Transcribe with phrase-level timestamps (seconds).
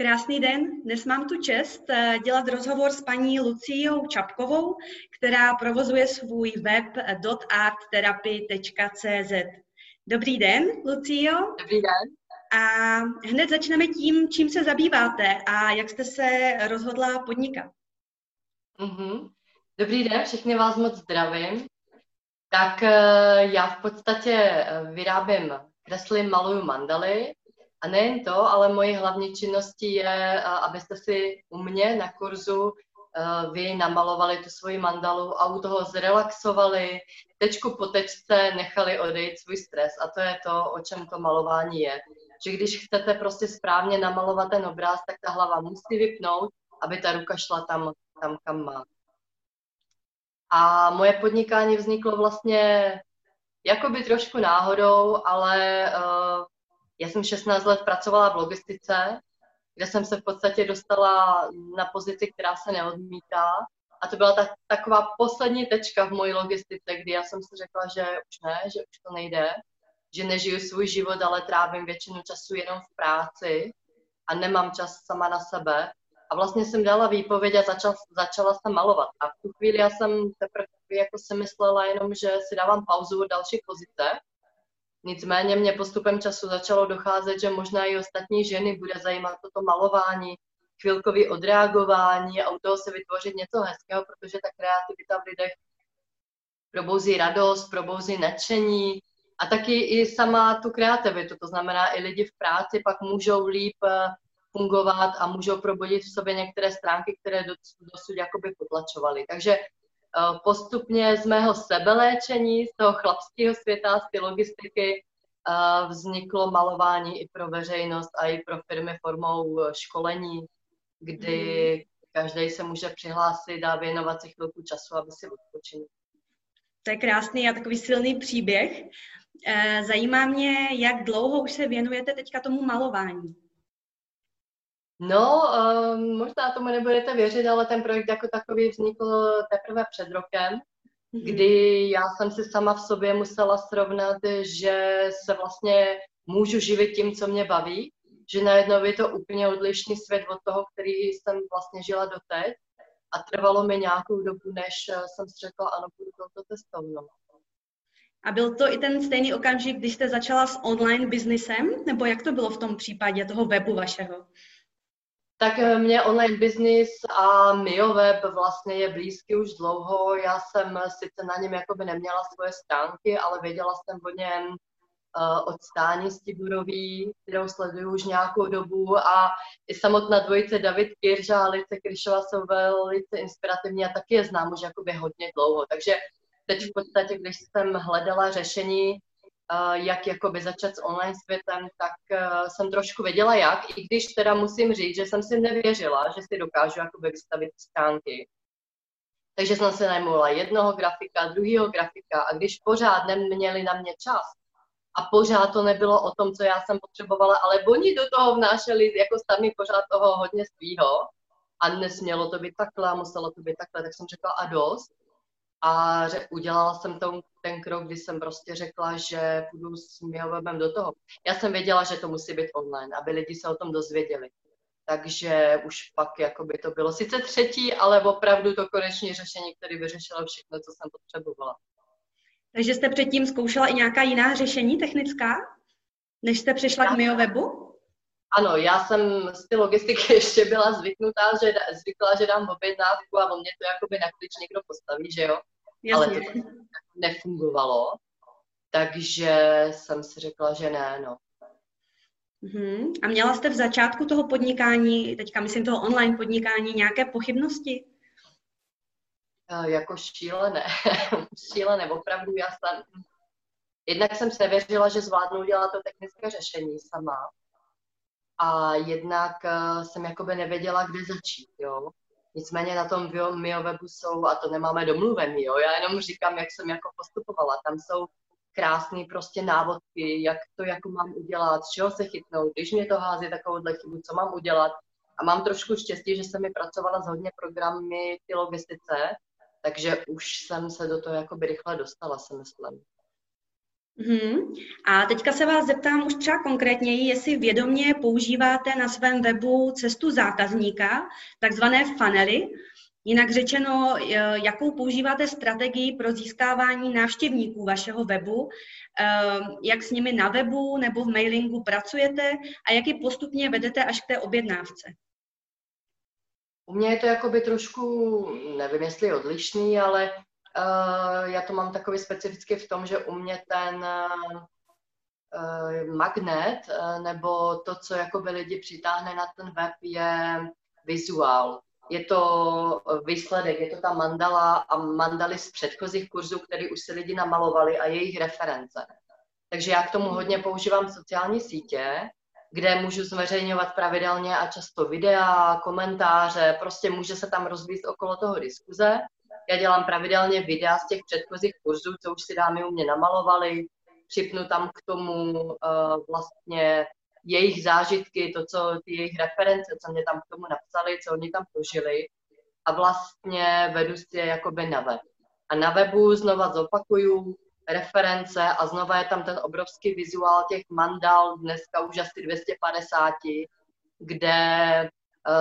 [0.00, 0.82] Krásný den.
[0.82, 4.76] Dnes mám tu čest eh, dělat rozhovor s paní Luciou Čapkovou,
[5.18, 6.84] která provozuje svůj web
[7.22, 9.32] dotarttherapy.cz.
[10.06, 11.32] Dobrý den, Lucio.
[11.58, 11.92] Dobrý den.
[12.52, 12.58] A
[13.28, 17.70] hned začneme tím, čím se zabýváte a jak jste se rozhodla podnikat.
[18.78, 19.30] Mm-hmm.
[19.78, 21.66] Dobrý den, všechny vás moc zdravím.
[22.48, 27.34] Tak eh, já v podstatě eh, vyrábím, kreslím, maluju mandaly
[27.80, 32.72] a nejen to, ale mojí hlavní činností je, eh, abyste si u mě na kurzu
[33.52, 36.98] vy namalovali tu svoji mandalu a u toho zrelaxovali,
[37.38, 39.92] tečku po tečce nechali odejít svůj stres.
[40.00, 42.00] A to je to, o čem to malování je.
[42.44, 46.50] Že když chcete prostě správně namalovat ten obráz, tak ta hlava musí vypnout,
[46.82, 48.84] aby ta ruka šla tam, tam kam má.
[50.50, 52.94] A moje podnikání vzniklo vlastně
[53.64, 56.44] jakoby trošku náhodou, ale uh,
[57.00, 59.20] já jsem 16 let pracovala v logistice,
[59.74, 63.52] kde jsem se v podstatě dostala na pozici, která se neodmítá.
[64.02, 67.82] A to byla ta, taková poslední tečka v mojí logistice, kdy já jsem si řekla,
[67.94, 69.50] že už ne, že už to nejde,
[70.14, 73.72] že nežiju svůj život, ale trávím většinu času jenom v práci
[74.26, 75.92] a nemám čas sama na sebe.
[76.30, 79.08] A vlastně jsem dala výpověď a začal, začala jsem malovat.
[79.20, 83.22] A v tu chvíli já jsem teprve jako si myslela jenom, že si dávám pauzu
[83.22, 84.20] od další pozice.
[85.04, 90.34] Nicméně mě postupem času začalo docházet, že možná i ostatní ženy bude zajímat toto malování,
[90.80, 95.52] chvilkový odreagování a u toho se vytvořit něco hezkého, protože ta kreativita v lidech
[96.70, 99.00] probouzí radost, probouzí nadšení
[99.38, 101.36] a taky i sama tu kreativitu.
[101.40, 104.08] To znamená, i lidi v práci pak můžou líp eh,
[104.52, 107.44] fungovat a můžou probudit v sobě některé stránky, které
[107.80, 109.24] dosud, jakoby potlačovaly.
[109.28, 109.58] Takže
[110.44, 115.04] postupně z mého sebeléčení, z toho chlapského světa, z té logistiky,
[115.48, 120.46] uh, vzniklo malování i pro veřejnost a i pro firmy formou eh, školení,
[121.00, 121.82] kdy mm.
[122.12, 125.86] každý se může přihlásit a věnovat si chvilku času, aby si odpočinul.
[126.82, 128.82] To je krásný a takový silný příběh.
[129.86, 133.34] Zajímá mě, jak dlouho už se věnujete teďka tomu malování.
[135.02, 135.42] No,
[135.94, 140.52] um, možná tomu nebudete věřit, ale ten projekt jako takový vznikl teprve před rokem,
[141.14, 141.24] mm-hmm.
[141.24, 147.12] kdy já jsem si sama v sobě musela srovnat, že se vlastně můžu živit tím,
[147.12, 147.92] co mě baví,
[148.32, 152.54] že najednou je to úplně odlišný svět od toho, který jsem vlastně žila doteď
[153.12, 156.82] a trvalo mi nějakou dobu, než jsem si řekla, ano, budu touto cestou.
[156.94, 157.06] No.
[158.24, 162.22] A byl to i ten stejný okamžik, když jste začala s online biznisem, nebo jak
[162.22, 164.26] to bylo v tom případě toho webu vašeho?
[165.42, 170.16] Tak eh, mě online business a MioWeb vlastně je blízký už dlouho.
[170.16, 175.54] Já jsem sice na něm jakoby neměla svoje stránky, ale věděla jsem o něm uh,
[175.54, 179.30] od Stání Stiburový, kterou sleduju už nějakou dobu a
[179.68, 184.52] i samotná dvojice David Kirš a Alice Kryšova jsou velice inspirativní a taky je znám
[184.52, 185.66] už jakoby hodně dlouho.
[185.70, 185.94] Takže
[186.46, 188.98] teď v podstatě, když jsem hledala řešení,
[189.72, 194.34] jak jakoby začat s online světem, tak uh, jsem trošku věděla jak, i když teda
[194.34, 198.28] musím říct, že jsem si nevěřila, že si dokážu jakoby vystavit stránky.
[199.34, 204.22] Takže jsem se najmula jednoho grafika, druhého grafika a když pořád neměli na mě čas
[204.98, 208.98] a pořád to nebylo o tom, co já jsem potřebovala, ale oni do toho vnášeli
[208.98, 211.08] jako sami pořád toho hodně svýho
[211.62, 214.99] a nesmělo to být takhle muselo to být takhle, tak jsem řekla a dost
[215.62, 220.58] a ře- udělala jsem tom, ten krok, kdy jsem prostě řekla, že půjdu s Mihovebem
[220.58, 220.92] do toho.
[221.26, 224.28] Já jsem věděla, že to musí být online, aby lidi se o tom dozvěděli.
[224.84, 229.76] Takže už pak jako by to bylo sice třetí, ale opravdu to konečné řešení, které
[229.76, 231.56] vyřešilo všechno, co jsem potřebovala.
[232.52, 235.34] Takže jste předtím zkoušela i nějaká jiná řešení technická,
[236.22, 237.69] než jste přišla k Miowebu?
[238.38, 243.32] Ano, já jsem z té logistiky ještě byla zvyknutá, že zvykla, že dám objednávku a
[243.32, 245.40] on mě to jakoby na klíč někdo postaví, že jo?
[245.82, 245.94] Jasně.
[245.94, 246.48] Ale to
[246.96, 247.96] nefungovalo,
[248.70, 251.16] takže jsem si řekla, že ne, no.
[252.42, 252.92] Uh-huh.
[253.02, 257.84] A měla jste v začátku toho podnikání, teďka myslím toho online podnikání, nějaké pochybnosti?
[259.52, 260.64] Uh, jako šílené,
[261.52, 262.82] šílené, opravdu já jsem,
[263.86, 267.16] jednak jsem se nevěřila, že zvládnu dělat to technické řešení sama
[268.42, 271.90] a jednak uh, jsem jakoby nevěděla, kde začít, jo.
[272.34, 273.10] Nicméně na tom
[273.40, 277.60] Mio webu jsou, a to nemáme domluvený, jo, já jenom říkám, jak jsem jako postupovala.
[277.66, 278.06] Tam jsou
[278.52, 282.96] krásné prostě návodky, jak to jako mám udělat, z čeho se chytnout, když mě to
[282.96, 284.72] hází takovouhle chybu, co mám udělat.
[285.18, 288.96] A mám trošku štěstí, že jsem mi pracovala s hodně programy ty logistice,
[289.62, 292.82] takže už jsem se do toho jakoby rychle dostala, si myslím.
[294.06, 294.54] Hmm.
[294.86, 300.10] A teďka se vás zeptám už třeba konkrétněji, jestli vědomě používáte na svém webu cestu
[300.10, 301.08] zákazníka,
[301.40, 302.48] takzvané funnely,
[303.04, 303.96] Jinak řečeno,
[304.44, 308.48] jakou používáte strategii pro získávání návštěvníků vašeho webu,
[309.00, 312.32] ehm, jak s nimi na webu nebo v mailingu pracujete
[312.68, 314.94] a jak je postupně vedete až k té objednávce?
[316.66, 317.82] U mě je to jakoby trošku,
[318.56, 320.12] nevím jestli odlišný, ale
[321.24, 324.42] já to mám takový specificky v tom, že u mě ten uh,
[325.96, 330.40] magnet uh, nebo to, co jakoby lidi přitáhne na ten web, je
[330.84, 331.60] vizuál
[331.90, 336.80] je to eh, výsledek, je to ta mandala a mandaly z předchozích kurzů, které už
[336.80, 338.86] si lidi namalovali a jejich reference.
[339.48, 342.10] Takže já k tomu hodně používám sociální sítě,
[342.52, 348.38] kde můžu zveřejňovat pravidelně a často videa, komentáře, prostě může se tam rozvíjet okolo toho
[348.38, 348.98] diskuze.
[349.50, 353.66] Já dělám pravidelně videa z těch předchozích kurzů, co už si dámy u mě namalovali,
[354.08, 355.56] připnu tam k tomu uh,
[356.08, 356.86] vlastně
[357.24, 361.30] jejich zážitky, to, co ty jejich reference, co mě tam k tomu napsali, co oni
[361.30, 362.06] tam prožili
[362.64, 365.00] a vlastně vedu si je jakoby na web.
[365.48, 367.36] A na webu znova zopakuju
[367.68, 373.14] reference a znova je tam ten obrovský vizuál těch mandal, dneska už asi 250,
[373.98, 374.34] kde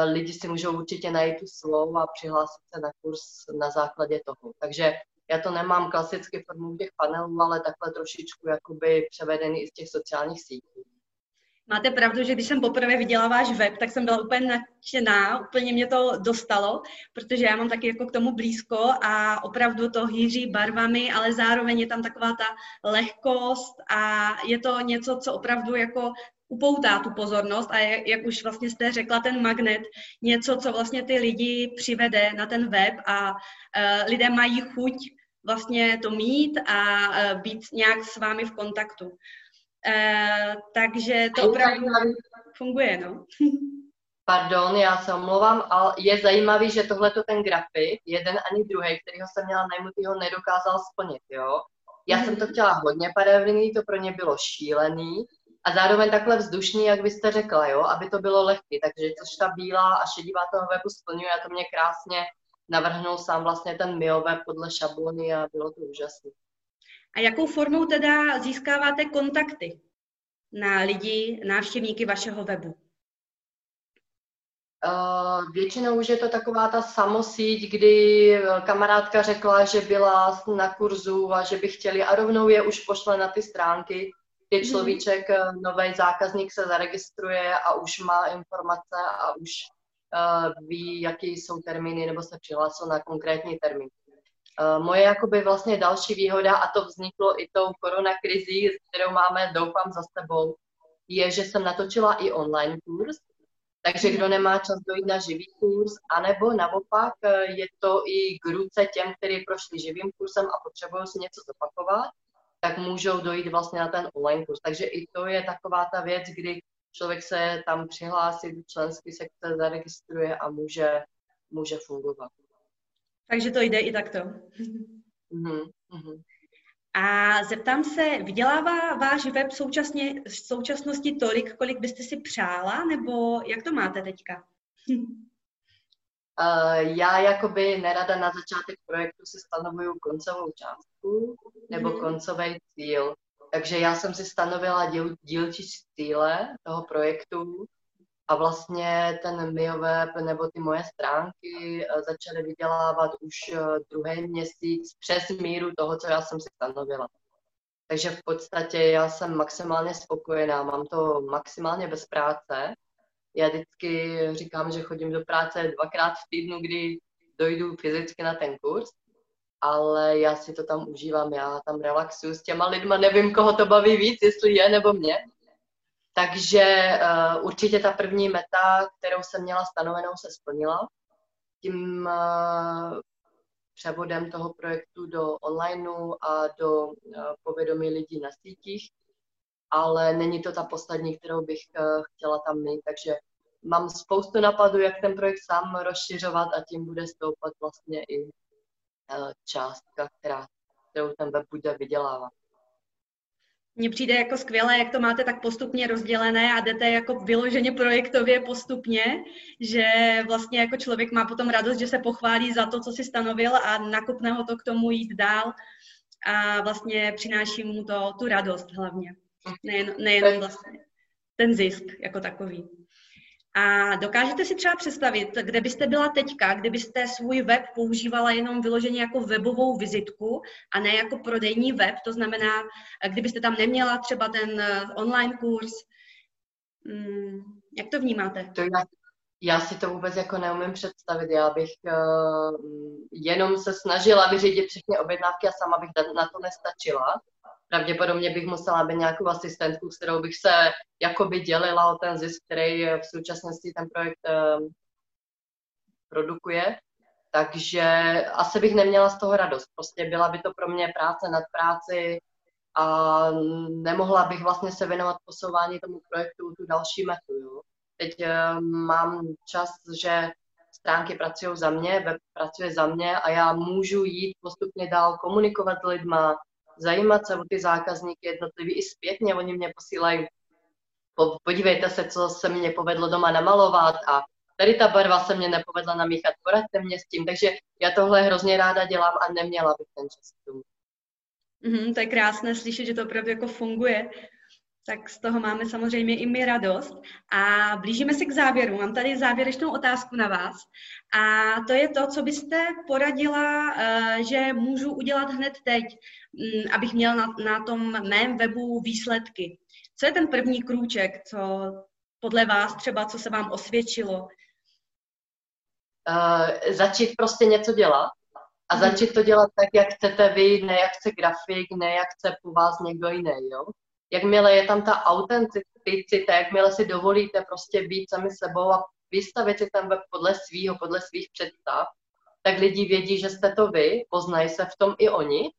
[0.05, 3.19] lidi si můžou určitě najít tu svou a přihlásit se na kurz
[3.59, 4.53] na základě toho.
[4.59, 4.93] Takže
[5.31, 9.89] já to nemám klasicky formou těch panelů, ale takhle trošičku jakoby převedený i z těch
[9.89, 10.83] sociálních sítí.
[11.71, 15.73] Máte pravdu, že když jsem poprvé viděla váš web, tak jsem byla úplně nadšená, úplně
[15.73, 16.81] mě to dostalo,
[17.13, 21.79] protože já mám taky jako k tomu blízko a opravdu to hýří barvami, ale zároveň
[21.79, 22.45] je tam taková ta
[22.89, 26.11] lehkost a je to něco, co opravdu jako
[26.49, 29.81] upoutá tu pozornost a jak už vlastně jste řekla, ten magnet,
[30.21, 33.35] něco, co vlastně ty lidi přivede na ten web a uh,
[34.07, 34.93] lidé mají chuť
[35.45, 39.05] vlastně to mít a uh, být nějak s vámi v kontaktu.
[39.05, 41.85] Uh, takže to opravdu
[42.57, 43.25] funguje, no.
[44.25, 48.99] Pardon, já se omlouvám, ale je zajímavý, že tohle to ten grafik, jeden ani druhý,
[48.99, 51.61] kterýho jsem měla najmutý, ho nedokázal splnit, jo.
[52.07, 55.25] Já jsem to chtěla hodně barevný, to pro ně bylo šílený
[55.63, 58.77] a zároveň takhle vzdušný, jak byste řekla, jo, aby to bylo lehké.
[58.83, 62.25] Takže což ta bílá a šedivá toho webu splňuje a to mě krásně
[62.69, 66.31] navrhnul sám vlastně ten Mio web podle šablony a bylo to úžasné.
[67.15, 69.79] A jakou formou teda získáváte kontakty
[70.51, 72.75] na lidi, návštěvníky vašeho webu?
[74.85, 81.33] Uh, většinou už je to taková ta samosíť, kdy kamarádka řekla, že byla na kurzu
[81.33, 84.11] a že by chtěli a rovnou je už pošle na ty stránky,
[84.49, 84.69] kde mhm.
[84.69, 85.61] človíček, mm.
[85.61, 89.51] nový zákazník se zaregistruje a už má informace a už
[90.13, 93.89] uh, ví, jaký jsou termíny nebo se přihlásil na konkrétní termín.
[94.59, 99.91] Eh, moje jakoby vlastně další výhoda, a to vzniklo i tou koronakrizí, kterou máme, doufám,
[99.91, 100.55] za sebou,
[101.07, 103.17] je, že jsem natočila i online kurz,
[103.81, 108.45] takže kdo nemá čas dojít na živý kurz, anebo naopak eh, je to i k
[108.51, 112.09] ruce těm, kteří prošli živým kurzem a potřebují si něco zopakovat,
[112.59, 114.59] tak můžou dojít vlastně na ten online kurz.
[114.59, 116.59] Takže i to je taková ta věc, kdy
[116.91, 121.03] člověk se tam přihlásí do členské sekce, zaregistruje a může,
[121.51, 122.31] může fungovat.
[123.27, 124.19] Takže to jde i takto.
[124.19, 125.71] Mm-hmm.
[126.93, 133.41] A zeptám se, vydělává váš web současně, v současnosti tolik, kolik byste si přála, nebo
[133.47, 134.43] jak to máte teďka?
[136.39, 141.35] Uh, já jakoby nerada na začátek projektu si stanovuju koncovou částku
[141.71, 141.99] nebo mm.
[141.99, 143.15] koncový cíl.
[143.51, 145.63] Takže já jsem si stanovila díl, dílčí
[145.95, 147.65] cíle toho projektu
[148.27, 153.59] a vlastně ten MioWeb nebo ty moje stránky eh, začaly vydělávat už eh,
[153.91, 157.07] druhý měsíc přes míru toho, co já jsem si stanovila.
[157.87, 162.73] Takže v podstatě já jsem maximálně spokojená, mám to maximálně bez práce.
[163.39, 166.97] Já vždycky říkám, že chodím do práce dvakrát v týdnu, kdy
[167.39, 168.89] dojdu fyzicky na ten kurz,
[169.61, 173.65] ale já si to tam užívám, já tam relaxuju s těma lidma, nevím, koho to
[173.65, 175.17] baví víc, jestli je nebo mě,
[176.13, 180.87] takže uh, určitě ta první meta, kterou jsem měla stanovenou, se splnila.
[181.61, 182.99] Tím uh,
[183.75, 186.93] převodem toho projektu do onlineu a do uh,
[187.43, 188.91] povědomí lidí na sítích,
[189.71, 193.15] ale není to ta poslední, kterou bych uh, chtěla tam mít, takže
[193.63, 199.31] mám spoustu napadů, jak ten projekt sám rozšiřovat a tím bude stoupat vlastně i uh,
[199.45, 200.47] částka, která,
[200.91, 202.31] kterou ten web bude vydělávat.
[203.75, 208.41] Mně přijde jako skvělé, jak to máte tak postupně rozdělené a jdete jako vyloženě projektově
[208.41, 209.23] postupně,
[209.59, 209.85] že
[210.27, 213.77] vlastně jako člověk má potom radost, že se pochválí za to, co si stanovil a
[213.77, 215.53] nakopne ho to k tomu jít dál.
[216.25, 219.15] a vlastně přináší mu to tu radost hlavně.
[219.63, 220.79] Nejen, nejenom vlastně
[221.35, 222.78] ten zisk jako takový.
[223.55, 229.01] A dokážete si třeba představit, kde byste byla teďka, kdybyste svůj web používala jenom vyloženě
[229.01, 230.41] jako webovou vizitku
[230.73, 232.51] a ne jako prodejní web, to znamená,
[233.07, 235.71] kdybyste tam neměla třeba ten eh, online kurz.
[236.85, 237.43] Hmm,
[237.77, 238.51] jak to vnímáte?
[238.55, 238.85] To já,
[239.41, 241.31] já si to vůbec jako neumím představit.
[241.31, 242.55] Já bych uh,
[243.11, 247.21] jenom se snažila vyřídit všechny objednávky a sama bych na to nestačila
[247.69, 250.51] pravděpodobně bych musela být nějakou asistentku, s kterou bych se
[251.01, 254.69] jakoby dělila o ten zisk, který v současnosti ten projekt um,
[256.09, 256.79] produkuje.
[257.31, 257.83] Takže
[258.33, 259.65] asi bych neměla z toho radost.
[259.75, 262.19] Prostě byla by to pro mě práce nad práci
[262.75, 263.31] a
[263.69, 267.33] nemohla bych vlastně se věnovat posouvání tomu projektu tu další metu.
[267.41, 267.61] Jo.
[267.97, 269.69] Teď um, mám čas,
[270.01, 270.29] že
[270.71, 275.77] stránky pracují za mě, web pracuje za mě a já můžu jít postupně dál komunikovat
[275.83, 276.37] s lidma,
[276.79, 280.27] zajímat se o ty zákazníky jednotlivý i zpětně, oni mě posílají,
[281.43, 284.21] podívejte se, co se mě povedlo doma namalovat a
[284.57, 287.49] tady ta barva se mě nepovedla namíchat, poraďte mě s tím, takže
[287.81, 290.61] já tohle hrozně ráda dělám a neměla bych ten čas k tomu.
[291.61, 294.09] Mm, to je krásné slyšet, že to opravdu jako funguje
[294.89, 296.93] tak z toho máme samozřejmě i my radost.
[297.31, 298.77] A blížíme se k závěru.
[298.77, 300.55] Mám tady závěrečnou otázku na vás.
[301.13, 305.83] A to je to, co byste poradila, eh, že můžu udělat hned teď,
[306.33, 309.59] mm, abych měl na, na tom mém webu výsledky.
[309.99, 311.37] Co je ten první krůček, co
[312.19, 314.27] podle vás třeba, co se vám osvědčilo?
[316.09, 318.09] Uh, začít prostě něco dělat
[318.69, 318.89] a mhm.
[318.89, 322.51] začít to dělat tak, jak chcete vy, ne jak chce grafik, ne jak chce po
[322.51, 323.65] vás někdo jiný, jo?
[324.11, 329.67] jakmile je tam ta autenticita, jakmile si dovolíte prostě být sami sebou a vystavit si
[329.73, 331.87] ten web podle svýho, podle svých představ,
[332.41, 335.51] tak lidi vědí, že jste to vy, poznají se v tom i oni.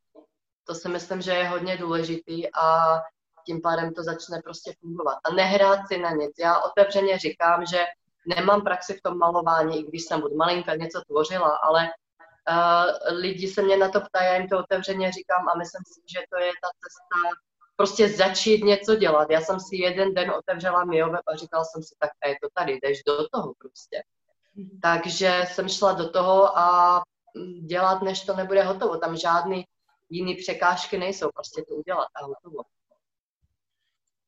[0.66, 2.96] To si myslím, že je hodně důležitý a
[3.46, 5.18] tím pádem to začne prostě fungovat.
[5.24, 6.32] A nehrát si na nic.
[6.38, 7.84] Já otevřeně říkám, že
[8.26, 11.88] nemám praxi v tom malování, i když jsem od malinka něco tvořila, ale
[12.50, 16.00] uh, lidi se mě na to ptají, já jim to otevřeně říkám a myslím si,
[16.14, 17.40] že to je ta cesta,
[17.80, 19.30] prostě začít něco dělat.
[19.30, 22.48] Já jsem si jeden den otevřela web a říkala jsem si, tak a je to
[22.54, 24.02] tady, jdeš do toho prostě.
[24.54, 24.80] Mhm.
[24.82, 27.02] Takže jsem šla do toho a
[27.66, 28.96] dělat, než to nebude hotovo.
[28.96, 29.64] Tam žádný
[30.10, 32.62] jiný překážky nejsou, prostě to udělat a hotovo.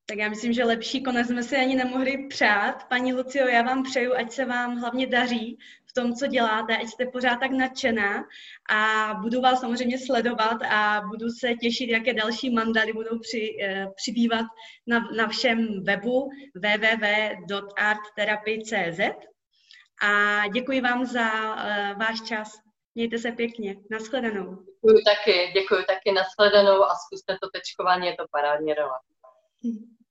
[0.06, 2.88] Tak já myslím, že lepší konec jsme si ani nemohli přát.
[2.88, 5.58] Paní Lucio, já vám přeju, ať se vám hlavně daří
[5.92, 8.24] v tom, co děláte, ať jste pořád tak nadšená
[8.70, 13.86] a budu vás samozřejmě sledovat a budu se těšit, jaké další mandaly budou při, eh,
[13.96, 14.46] přibývat
[14.86, 19.00] na, na všem webu www.arttherapy.cz
[20.02, 22.52] a děkuji vám za uh, váš čas.
[22.94, 23.76] Mějte se pěkně.
[23.90, 24.44] Naschledanou.
[24.44, 26.12] Děkuji taky, děkuji taky.
[26.12, 28.74] Naschledanou a zkuste to tečkování, je to parádně.
[29.64, 30.01] 嗯。